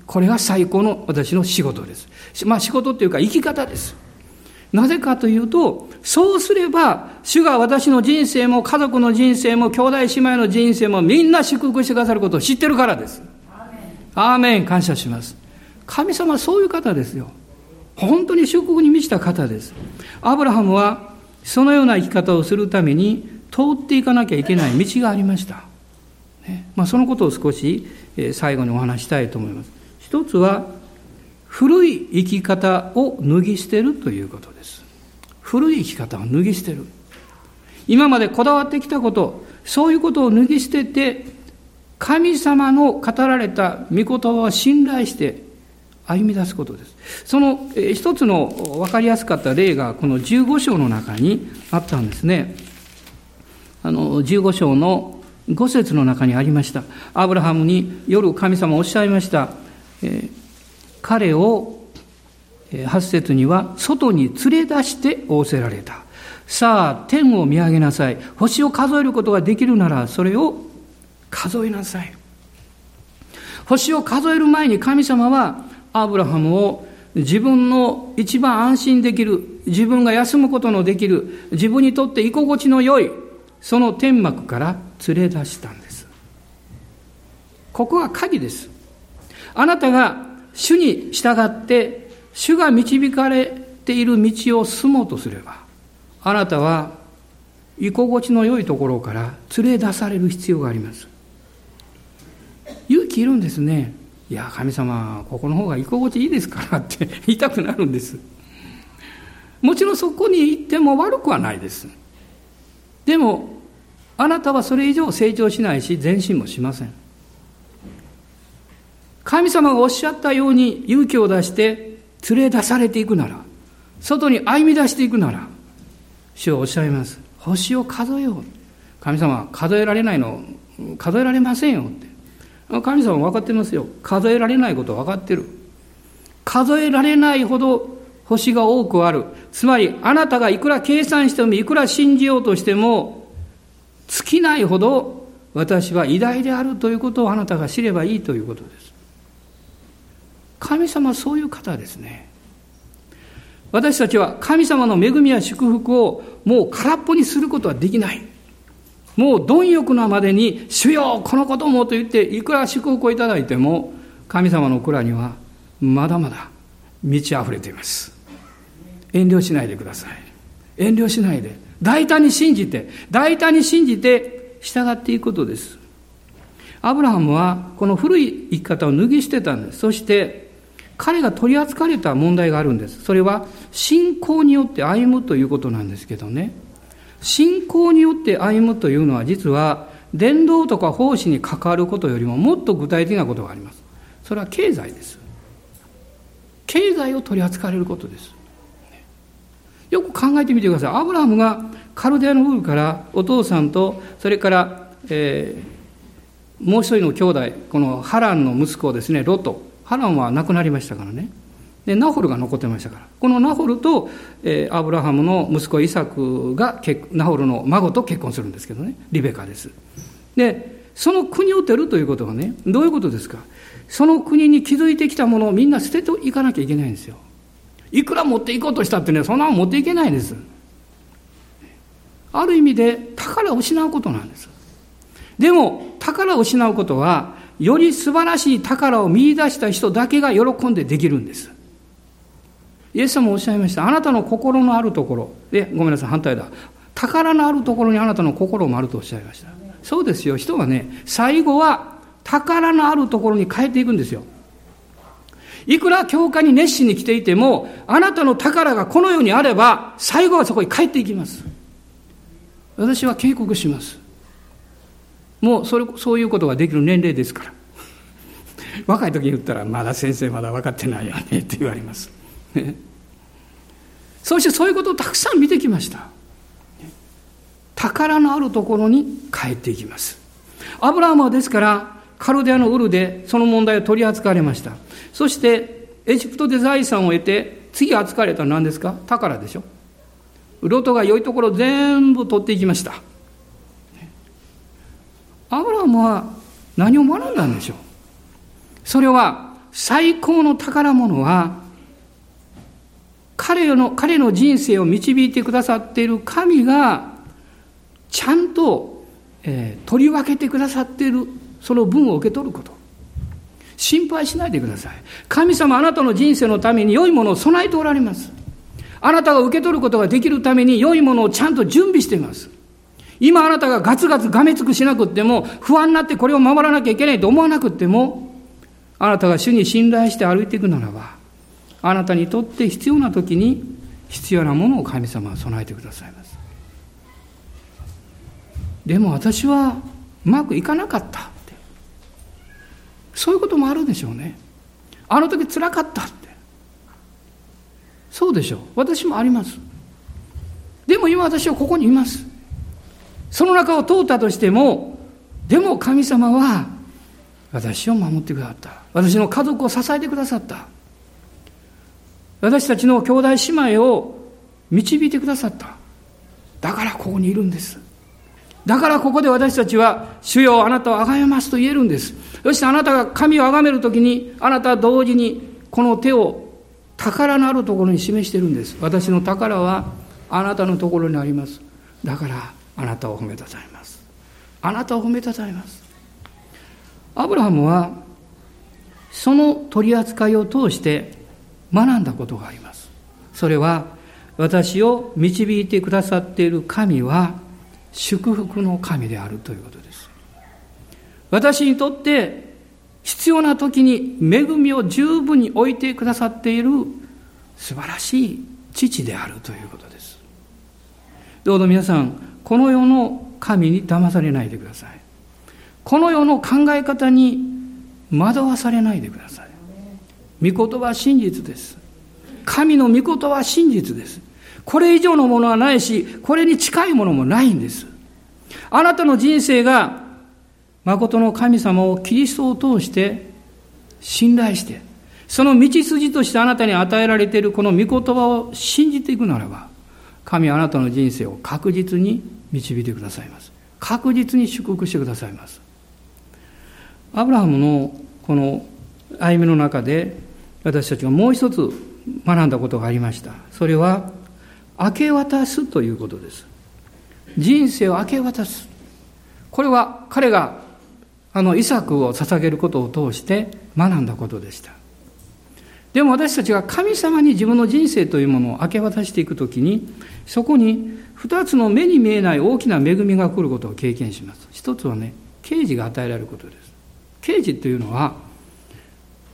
[0.07, 2.07] これが最高の私の仕事です。
[2.47, 3.97] まあ仕事っていうか生き方です。
[4.73, 13.23] なぜかというと、そうすれば、主が私の人生も家族の人生も兄弟姉妹の人生もみんな祝福してくださることを知ってるからです。
[14.15, 15.37] アーメン感謝します。
[15.87, 17.31] 神様はそういう方ですよ。
[17.97, 19.73] 本当に祝福に満ちた方です。
[20.21, 25.65] アブラハムはそのような生き方をするために通っていかなきゃいけない道がありました。
[26.47, 27.87] ねまあ、そのことを少し
[28.33, 29.71] 最後にお話したいと思います。
[29.99, 30.67] 一つは
[31.59, 34.85] 古い生き方を脱ぎ捨てるということです。
[35.41, 36.87] 古い生き方を脱ぎ捨てる。
[37.89, 41.27] 今までこだわってきたこと、そういうことを脱ぎ捨てて、
[41.99, 45.43] 神様の語られた御言葉を信頼して
[46.07, 46.95] 歩み出すことです。
[47.25, 48.47] その一つの
[48.79, 52.55] 分かりやすかった例がこの15章の中にあったんですね。
[53.83, 56.85] あの15章の5節の中にありました。
[57.15, 59.49] アブラハムに夜神様おっしゃいました。
[60.05, 60.38] えー
[61.03, 61.79] 彼を
[62.73, 66.03] 8節には外に連れ出して仰せられた。
[66.47, 68.19] さあ、天を見上げなさい。
[68.37, 70.63] 星を数えることができるなら、それを
[71.31, 72.13] 数えなさい。
[73.67, 83.11] 星を数える前に神様は、アブラハムを自分の一番安心できる、自分が休むことのできる、自分にとって居心地の良い、
[83.61, 86.07] その天幕から連れ出したんです。
[87.73, 88.71] ここが鍵です。
[89.55, 90.28] あなたが
[90.59, 93.47] 主に従って、主が導かれ
[93.85, 95.61] ている道を進もうとすれば、
[96.21, 96.91] あなたは
[97.79, 101.07] 居心地の良いところから連れ出される必要があります。
[102.89, 103.95] 勇気いるんですね。
[104.29, 108.19] いや、神様、ここの方が居心地いいですからって 言いたくなるんです。
[109.63, 111.87] もちろんそこに行っても悪くはないです。
[113.07, 113.61] でも、
[114.17, 116.93] あなたはそれ以上成長しないし、前進もしません。
[119.29, 121.99] 神様がおっしゃったように勇気を出して
[122.31, 123.37] 連れ出されていくなら、
[124.01, 125.47] 外に歩み出していくなら、
[126.35, 127.21] 主はおっしゃいます。
[127.37, 128.45] 星を数えよう。
[129.03, 130.41] 神様は、数えられないの、
[130.97, 132.81] 数えられませんよって。
[132.81, 133.87] 神様は分かってますよ。
[134.03, 135.45] 数えられないこと分かってる。
[136.47, 139.27] 数えられないほど星が多くある。
[139.53, 143.31] つまり、あなたがいくら計算しても、いくら信じようとしても、
[144.07, 148.98] 尽きないほど私は偉大であるということをあなたが知ればいいということです。
[150.59, 152.29] 神様はそういう方ですね。
[153.71, 158.23] 私たちは神様の恵みや祝福をもう空っぽにすることはできない。
[159.17, 163.93] もう貪欲なまでに、主よ、このこともと言って、いくら祝福をいただいても、
[164.29, 165.35] 神様の蔵には
[165.81, 166.51] まだまだ
[167.03, 168.13] 満ち溢れています。
[169.13, 170.11] 遠慮しないでください。
[170.77, 171.57] 遠慮しないで。
[171.83, 175.79] 大胆に信じて、大胆に信じて従っていくことです。
[176.81, 179.81] アブラハムはこの古い生き方を脱ぎ捨てたんです。
[179.81, 180.48] そして、
[180.99, 183.03] 彼が取り扱われた問題があるんです。
[183.03, 186.53] それは信仰によって歩むということなんですけどね。
[187.23, 193.83] 信仰によって歩むというのは実は伝道とか奉仕に関わることよりももっと具体的なことがあります。
[194.25, 195.19] それは経済です。
[196.67, 198.35] 経済を取り扱われることです。
[199.91, 200.97] よく考えてみてください。
[200.97, 209.68] アブラハムがカルデアのウーからお父さんと、それから、えー、もう一人の兄弟、このハランの息子ですね、ロト。
[209.89, 211.31] ハランは亡くなりましたからね。
[211.87, 213.07] で、ナホルが残ってましたから。
[213.19, 214.11] このナホルと、
[214.45, 218.95] えー、アブラハムの息子イサクがナホルの孫と結婚するんですけどね。
[219.13, 219.71] リベカです。
[220.37, 223.39] で、その国を出るということはね、どういうことですか？
[223.89, 227.17] その国に築いてきたものをみんな捨てていかなきゃいけないんですよ。
[227.91, 230.35] いくら持っていこうとしたってね、そんなの持っていけないんです。
[232.31, 234.51] ある意味で宝を失うことなんです。
[235.39, 241.51] でも、宝を失うことは、より素晴らしい宝を見出した人だけが喜んでできるんです。
[242.95, 243.87] イエス様もおっしゃいました。
[243.87, 245.31] あなたの心のあるところ。
[245.51, 246.47] で、ごめんなさい、反対だ。
[246.95, 249.49] 宝のあるところにあなたの心もあるとおっしゃいました。
[249.83, 250.37] そうですよ。
[250.37, 254.23] 人はね、最後は宝のあるところに帰っていくんですよ。
[255.67, 261.45] いくら教会に熱心に来ていても、あなたの宝がこの世にあれば、最後はそこに帰っていきます。
[262.77, 263.99] 私は警告します。
[265.41, 267.53] もうそれそういうことができる年齢ですから。
[268.87, 272.11] 若い時に言ったら「まだ先生まだ分かってないよね」って言われます、
[274.23, 276.09] そしてそういうことをたくさん見てきました。
[277.75, 280.19] 宝のあるところに帰っていきます。
[280.81, 284.73] アブラハムはですからカルデアのウルでその問題を取り扱われました。
[285.13, 288.95] そしてエジプトで財産を得て次扱われたのは何ですか？
[289.07, 289.63] 宝でしょ。
[290.61, 292.95] ロトが良いところ全部取っていきました。
[295.51, 296.25] アブラハムは
[296.77, 297.77] 何を学んだんでしょう？
[298.85, 301.63] それは最高の宝物は、
[303.37, 307.13] 彼の、彼の人生を導いてくださっている神が、
[308.11, 309.05] ちゃんと、
[309.43, 311.27] えー、取り分けてくださっている、
[311.61, 312.73] その分を受け取ること。
[313.77, 314.93] 心配しないでください。
[315.29, 318.33] 神様あなたの人生のために良いものを備えておられます。
[319.01, 322.51] あなたが受け取ることができるために良いものをちゃんと準備しています。
[323.21, 328.35] 今あなたがガツガツがめつくしなくっても、不安になってこれを守らなきゃいけないと思わなくっても、
[328.99, 331.17] あなたが主に信頼して歩いていくならば、
[331.83, 333.63] あなたにとって必要な時に
[334.09, 336.39] 必要なものを神様は備えてくださいます。
[338.87, 339.77] でも私は
[340.25, 341.55] うまくいかなかったって。
[343.15, 344.39] そういうこともあるでしょうね。
[345.09, 346.29] あの時つらかったって。
[348.11, 348.61] そうでしょう。
[348.77, 349.59] 私もあります。
[350.87, 352.28] でも今私はここにいます。
[353.31, 354.99] その中を通ったとしても、
[355.47, 356.67] でも神様は
[357.53, 358.71] 私を守ってくださった。
[358.93, 360.67] 私の家族を支えてくださった。
[362.41, 364.33] 私たちの兄弟姉妹を
[364.71, 365.77] 導いてくださった。
[366.61, 367.79] だからここにいるんです。
[368.67, 372.15] だからここで私たちは、主よあなたを崇めますと言えるんです。
[372.43, 376.49] そしてあなたが神を崇めるときに、あなたは同時にこの手を
[376.97, 378.77] 宝のあるところに示しているんです。
[378.81, 379.87] 私の宝は
[380.29, 381.61] あなたのところにあります。
[382.05, 384.01] だからあなたを褒めたたえます。
[384.63, 385.83] あなたを褒めたたえます。
[387.17, 387.91] アブラハムは
[389.11, 391.13] その取り扱いを通して
[391.75, 392.89] 学んだことがあります。
[393.35, 393.87] それは
[394.37, 397.35] 私を導いてくださっている神は
[397.93, 400.09] 祝福の神であるということです。
[401.31, 402.55] 私にとって
[403.03, 406.71] 必要な時に恵みを十分に置いてくださっている
[407.57, 410.19] 素晴らしい父であるということです。
[411.43, 414.99] どうぞ皆さん、この世の神に騙されないでください。
[415.85, 417.45] この世の考え方に
[418.11, 420.51] 惑わされないでください。
[420.51, 421.77] 御言葉は真実です。
[422.47, 424.23] 神の御言葉は真実です。
[424.65, 427.87] これ以上のものはないし、これに近いものもないんです。
[428.71, 430.05] あなたの人生が、
[430.87, 433.29] 誠の神様をキリストを通して
[434.01, 434.81] 信頼して、
[435.27, 439.69] その道筋としてあなたに与えられているこの御言葉を信じていくならば、
[440.25, 443.53] 神はあなたの人生を確実に導いてくださいます。
[443.81, 445.61] 確実に祝福してくださいます。
[447.15, 448.67] アブラハムのこの
[449.19, 450.17] 歩みの中で
[450.65, 451.71] 私たちがもう一つ
[452.27, 453.33] 学んだことがありました。
[453.53, 454.11] それは
[454.79, 456.47] 明け渡すということです。
[457.37, 458.69] 人生を明け渡す。
[459.51, 460.61] これは彼が
[461.33, 464.73] あのイサクを捧げることを通して学んだことでした。
[465.99, 469.93] でも私たちが神様に自分の人生というものを明け渡していくときに、
[470.27, 474.47] そこに二つの目に見えない大きな恵みが来ることを経験します。
[474.53, 476.73] 一つはね、刑事が与えられることです。
[477.21, 478.15] 刑事というのは、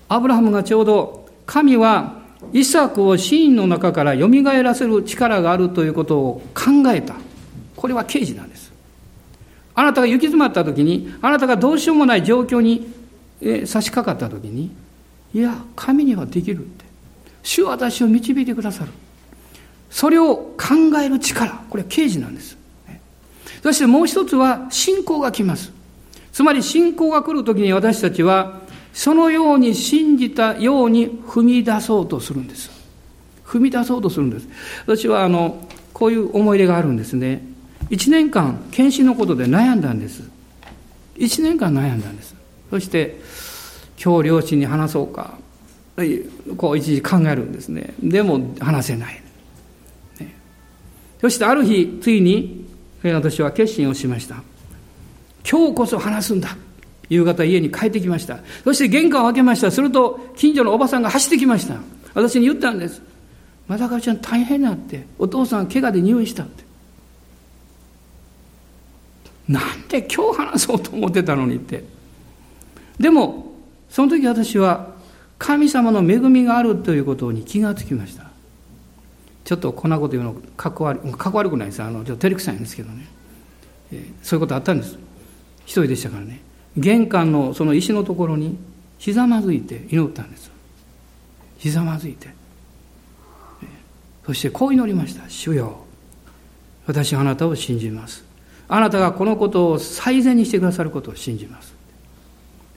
[0.08, 2.22] アブラハムがちょうど神は
[2.54, 4.26] イサクを死因の中から蘇
[4.62, 7.14] らせる力があるということを考えた。
[7.76, 8.72] これは刑事なんです。
[9.74, 12.90] あなたが行き詰まった時に、あなたがどうしようもない状況に
[13.66, 14.70] 差し掛かった時に、
[15.34, 16.84] いや、神にはできるって。
[17.42, 18.90] 主は私を導いてくださる。
[19.90, 21.64] それを考える力。
[21.68, 22.56] これは刑事なんです。
[23.62, 25.72] そしてもう一つは信仰が来ます。
[26.32, 28.60] つまり信仰が来るときに私たちは
[28.92, 32.70] そのように信じたように踏み出そうとするんです。
[33.44, 34.48] 踏み出そうとするんです。
[34.86, 37.42] 私はあの、こういう思い出があるんですね。
[37.90, 40.22] 一年間、検診のことで悩んだんです。
[41.16, 42.34] 一年間悩んだんです。
[42.70, 43.20] そして、
[44.02, 45.34] 今日両親に話そうか。
[46.56, 47.94] こう一時考えるんですね。
[48.02, 49.22] でも話せない。
[50.18, 50.34] ね、
[51.20, 52.66] そしてある日、ついに
[53.02, 54.42] 私は決心をしました。
[55.48, 56.56] 今日こそ話すんだ。
[57.10, 58.38] 夕方家に帰ってきました。
[58.64, 59.70] そして玄関を開けました。
[59.70, 61.76] すると、近所のおばさんが走ってきました。
[62.14, 63.02] 私に言ったんです。
[63.68, 65.06] まさかちゃん大変なって。
[65.18, 66.64] お父さん怪我で入院したって。
[69.48, 71.84] なんで今日話そうと思ってたのにって。
[72.98, 73.53] でも、
[73.94, 74.88] その時私は
[75.38, 78.24] 神様の恵みがあるということに気がつきました。
[79.44, 81.82] ちょっとこんなこと言うのかっこ悪悪くないです。
[81.82, 83.06] あの、ちょっと照れくさいんですけどね。
[83.92, 84.98] えー、そういうことあったんです。
[85.64, 86.40] 一人でしたからね。
[86.76, 88.58] 玄関のその石のところに
[88.98, 90.50] ひざまずいて祈ったんです
[91.58, 92.28] ひざまずいて
[94.26, 95.84] そしてこう祈りました主よ
[96.86, 98.24] 私はあなたを信じます
[98.66, 101.73] あなたがこのことを最善にしてくださることを信じます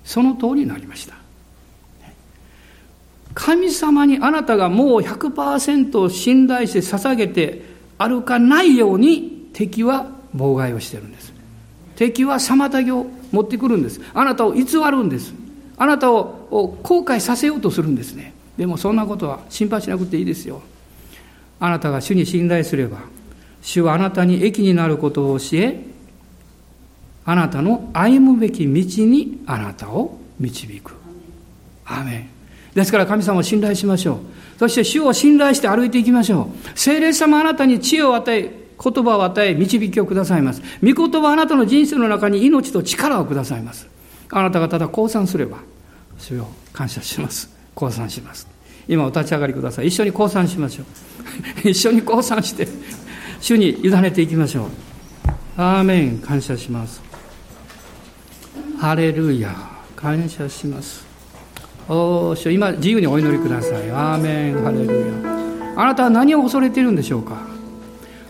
[0.08, 1.14] その通りになりました
[3.36, 7.62] 神様にあなたがもう100%信頼して捧げて
[8.00, 11.32] 歩かないように敵は妨害をしてるんです
[11.96, 14.00] 敵は妨げを持ってくるんです。
[14.14, 15.34] あなたを偽るんです。
[15.78, 20.62] あなたを後悔させようとするんですねでもそんなことは心配しなくていいですよ
[21.60, 22.98] あなたが主に信頼すれば
[23.62, 25.80] 主はあなたに益になることを教え
[27.30, 30.96] あなたの歩むべき道にあなたを導く。
[31.86, 32.30] アーメン。
[32.74, 34.20] ですから神様を信頼しましょう。
[34.60, 36.80] そして主を信頼して歩いていきましょう。
[36.80, 38.50] 聖霊様あなたに知恵を与え
[38.82, 40.62] 言葉を与え導きをくださいます。
[40.82, 43.90] 御言葉あなたの人生の中に命と力をくださいます。
[44.32, 45.58] あなたがただ降参すれば
[46.18, 47.54] 主を感謝します。
[47.76, 48.48] 降参します。
[48.88, 49.88] 今お立ち上がりください。
[49.88, 50.84] 一緒に降参しましょ
[51.66, 51.68] う。
[51.70, 52.70] 一緒に降参して
[53.42, 54.68] 主に委ねていきましょう。
[55.58, 56.20] アーメン。
[56.20, 57.07] 感謝します。
[58.80, 59.56] ハレルヤ
[59.96, 61.04] 感謝します。
[61.90, 63.90] お主今自由にお祈りください。
[63.90, 65.82] アーメンハレルヤ。
[65.82, 67.48] あなたは何を恐れているんでしょうか？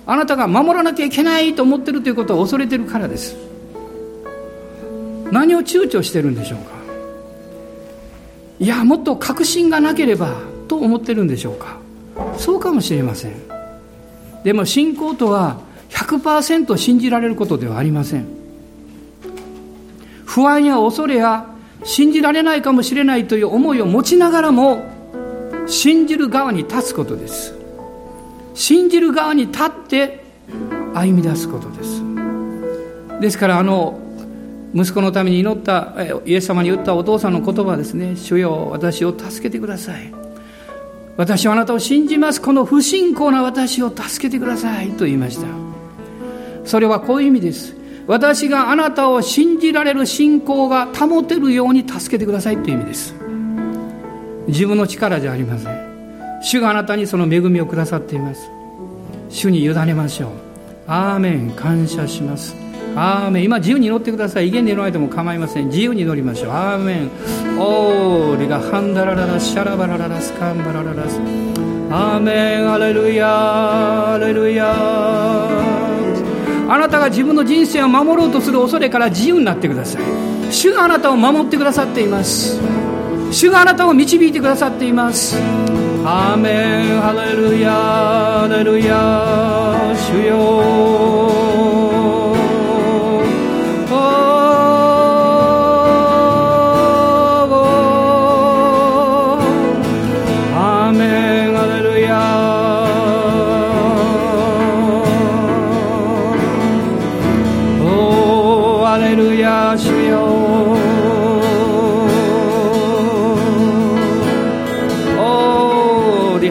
[0.05, 3.35] あなたが守らなきゃいけないと思ってるということを恐れてるからです。
[5.31, 6.71] 何を躊躇してるんでしょうか？
[8.59, 10.33] いやもっと確信がなければ
[10.69, 11.77] と思ってるんでしょうか？
[12.37, 13.33] そうかもしれません。
[14.45, 18.46] でも信仰とは100%信じられることではありません。
[20.27, 21.47] 不安や恐れや
[21.83, 24.83] 信じられないかもしれないという思いを持ちながらも
[25.65, 27.55] 信じる側に立つことです。
[28.53, 30.23] 信じる側に立って
[30.93, 32.03] 歩み出すことです。
[33.21, 33.99] ですからあの
[34.75, 35.93] 息子のために祈った
[36.25, 40.13] イエス様に言ったお父さんの言葉ですね主よ私を助けてください。
[41.15, 42.41] 私はあなたを信じます。
[42.41, 45.47] この不信仰な私を助けてくださいと言いました。
[46.65, 47.76] それはこういう意味です。
[48.07, 53.13] 私があなたを信じられる信仰が保てるように助けてくださいという意味です。
[54.47, 56.39] 自分の力じゃありません。
[56.41, 58.49] 主があなたにその恵みをくださっています。
[59.29, 60.31] 主に委ねましょう。
[60.87, 61.51] アーメン。
[61.51, 62.55] 感謝します。
[62.95, 63.43] アーメン。
[63.43, 64.47] 今自由に祈ってください。
[64.47, 65.67] 威厳に祈られても構いません。
[65.67, 66.51] 自由に祈りましょう。
[66.51, 67.09] アーメン。
[67.59, 71.19] オーリがハンダラララシャラバラララスカンバラララス。
[71.91, 72.71] アーメン。
[72.71, 75.56] アレルヤアレルヤ
[76.69, 80.03] あなたが自分の人生を守ろうとする恐れから自由になってください。
[80.51, 82.59] 主があなたを守ってくださっています。
[83.31, 85.37] 主があなたを導いてくださっています。
[86.05, 90.96] アーメンハレルヤハレルヤ主よ。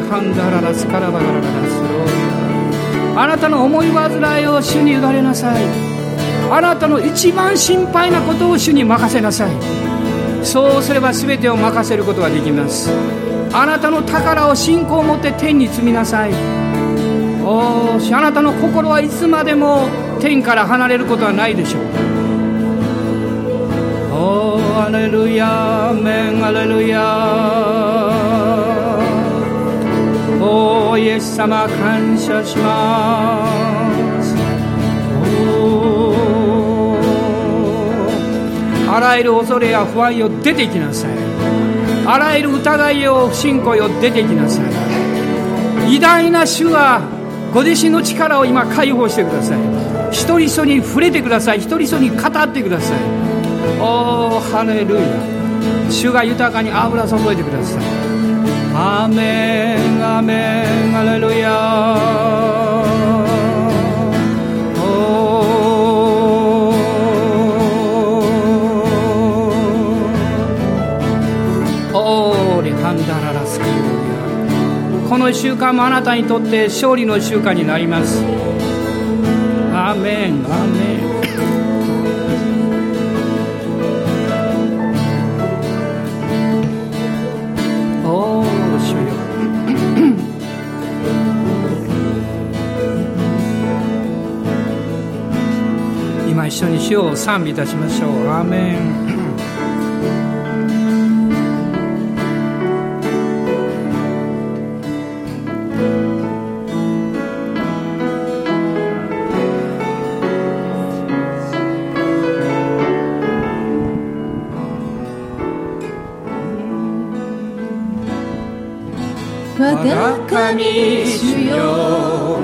[0.08, 1.50] カンダララスカラバガラララス
[1.80, 5.64] ローあなたの思い煩いを主に委ねなさい。
[6.50, 9.50] あなたの一番心配なことを主に任せなさい。
[10.44, 12.90] そうすれば全てを任せることができます。
[13.52, 16.32] あなたの宝を信仰を持って天に積みなさい。
[17.42, 19.88] おあなたの心はいつまでも
[20.20, 21.82] 天から離れることはないでしょう。
[24.14, 27.85] おアレルヤメンアレルヤ
[30.96, 33.46] イエス様感謝しま
[34.22, 34.34] す。
[38.88, 41.10] あらゆる恐れや不安よ出ていきなさい。
[42.06, 44.64] あらゆる疑いよ不信仰よ出ていきなさい。
[45.94, 47.02] 偉大な主は
[47.52, 49.58] ご自身の力を今解放してください。
[50.12, 51.58] 一人一緒に触れてください。
[51.58, 52.98] 一人一緒に語ってください。
[53.80, 55.00] おおハレルヤ。
[55.90, 57.82] 主が豊かに油注いでください。
[58.74, 59.95] アメンアメン。
[60.16, 62.06] Amen, Alleluia.
[75.08, 78.22] この1週間もあなたにとって勝利の1週間になります。
[79.74, 81.15] アメンアメン
[96.66, 98.28] 緒に主を賛美いたしましょう。
[98.28, 99.06] アーメン。
[120.28, 120.64] 神
[121.06, 122.40] 主よ。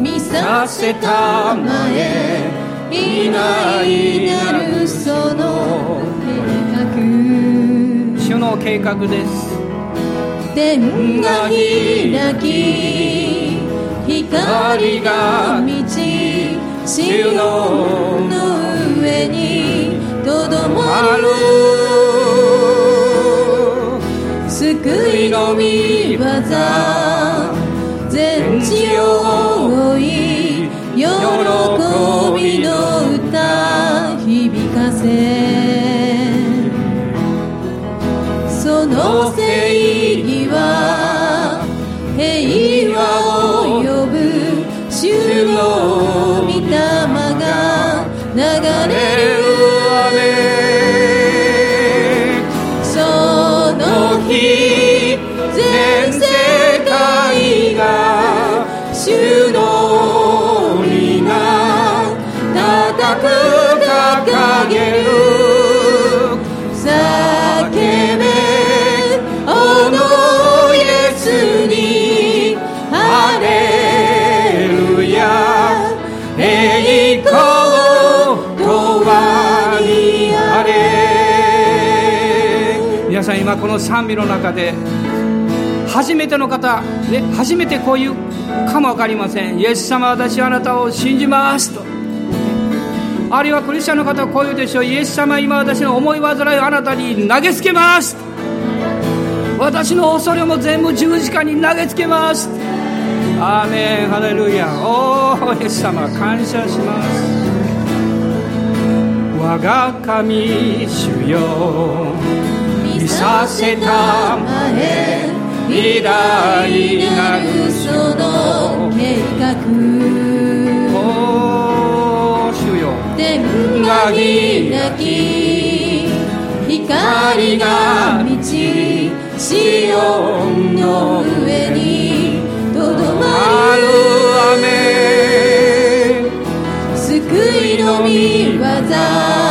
[0.00, 2.51] 見させたまえ。
[2.92, 6.02] 意外なるその
[8.20, 8.38] 計画。
[8.38, 9.62] の計画です。
[10.54, 13.56] 天が開き
[14.06, 18.28] 光が満ち潮の
[19.00, 21.22] 上にとどまる。
[24.48, 24.68] 救
[25.26, 26.18] いの御業
[28.10, 29.02] 全地を
[29.94, 31.02] 追い喜
[52.82, 52.98] そ
[53.74, 54.61] の日
[83.56, 84.74] れ皆さん今この賛美の中で
[85.88, 86.80] 初めての方、
[87.10, 88.14] ね、初めてこういう
[88.70, 89.58] かも分かりません。
[89.58, 91.82] イエス様私はあなたを信じますと。
[93.30, 94.84] あるいはクリスチャンの方はこう言うでしょう。
[94.84, 98.16] イエス様今私の思い煩いをあなたに投げつけます
[99.58, 102.48] 私の恐れも全部十字架に投げつけます
[103.40, 104.08] アーメン。
[104.08, 104.68] ハレルヤ。
[104.82, 107.42] おおイエス様感謝します。
[109.40, 112.11] 我が神主よ。
[113.22, 115.30] させたまえ
[115.70, 116.10] 偉大
[117.16, 117.70] なる。
[117.70, 119.46] その計画
[120.92, 123.30] おー主よ天
[123.86, 124.18] が開
[124.98, 125.00] き
[126.66, 127.64] 光が
[128.24, 128.50] 満ち
[129.38, 129.96] シオ
[130.50, 132.42] ンの上に
[132.74, 133.82] とどまる。
[133.82, 133.86] る。
[134.34, 134.66] アメ
[136.22, 136.26] ン
[136.96, 137.06] 救
[137.66, 139.41] いの御業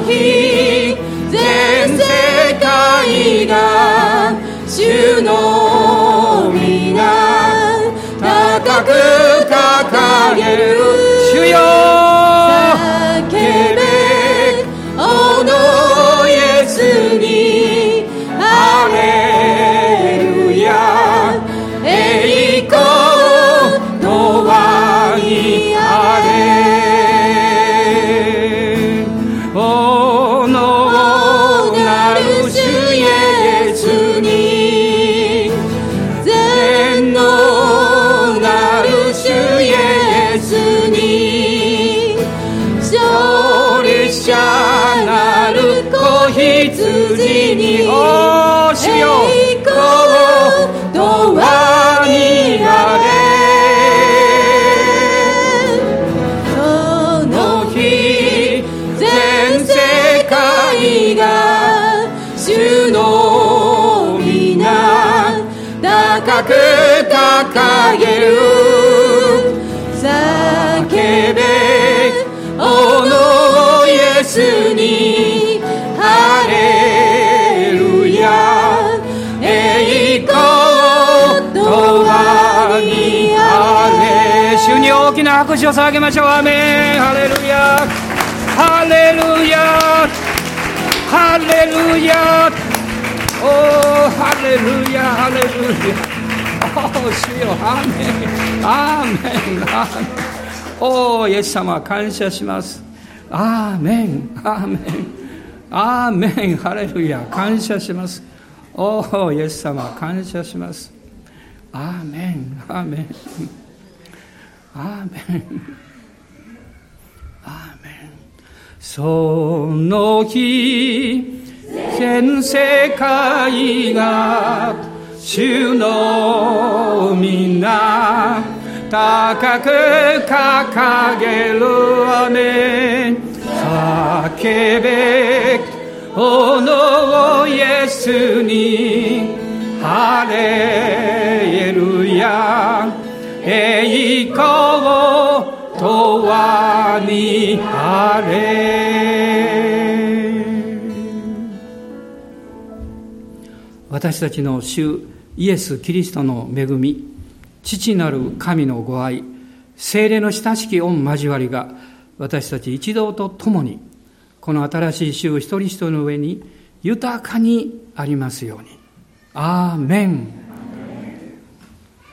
[0.00, 0.96] 日
[1.30, 2.04] 全世
[2.60, 4.32] 界が
[4.66, 7.64] 主の皆
[8.20, 8.90] 高く
[9.48, 10.78] 掲げる。
[11.32, 11.93] 主よ。
[67.42, 68.38] 掲げる
[70.00, 71.42] 叫べ
[72.56, 75.60] おのイエスに
[75.98, 79.00] ハレルヤ
[79.42, 80.32] 栄光
[81.52, 81.58] と
[82.04, 83.90] わにあ
[84.52, 87.80] れ主に大きな拍手を捧げましょうアメンハレルヤ
[88.56, 90.08] ハレルヤ
[91.10, 92.48] ハレルヤ
[93.42, 93.50] おお
[94.10, 96.13] ハレルヤハレルヤ
[96.74, 96.80] 主
[97.38, 97.94] よアーメ
[98.60, 100.06] ンアーメンアーメン
[100.80, 102.82] おおイエス様感謝します。
[103.30, 104.80] アーメンアーメン
[105.70, 108.20] アーメンハレルヤ感謝します。
[108.74, 110.92] おおイエス様感謝します。
[111.72, 113.06] アーメンアーメン
[114.74, 115.76] アーメン
[117.44, 118.10] アーメン。
[118.80, 121.40] その日
[121.98, 124.93] 全世界が
[125.26, 128.44] 主の皆
[128.90, 129.70] 高く
[130.28, 131.64] 掲げる
[132.26, 133.16] 雨
[134.36, 135.60] 叫べ
[136.14, 139.34] おのイエスに
[139.80, 142.86] ハレルヤ
[143.42, 144.34] 栄光
[145.80, 148.74] とはにあれ
[153.88, 157.04] 私たちの主イエス・キリストの恵み
[157.62, 159.24] 父なる神のご愛
[159.76, 161.70] 精霊の親しき御交わりが
[162.18, 163.80] 私たち一同と共に
[164.40, 166.42] この新しい週一人一人の上に
[166.82, 168.78] 豊かにありますように。
[169.32, 170.43] アーメン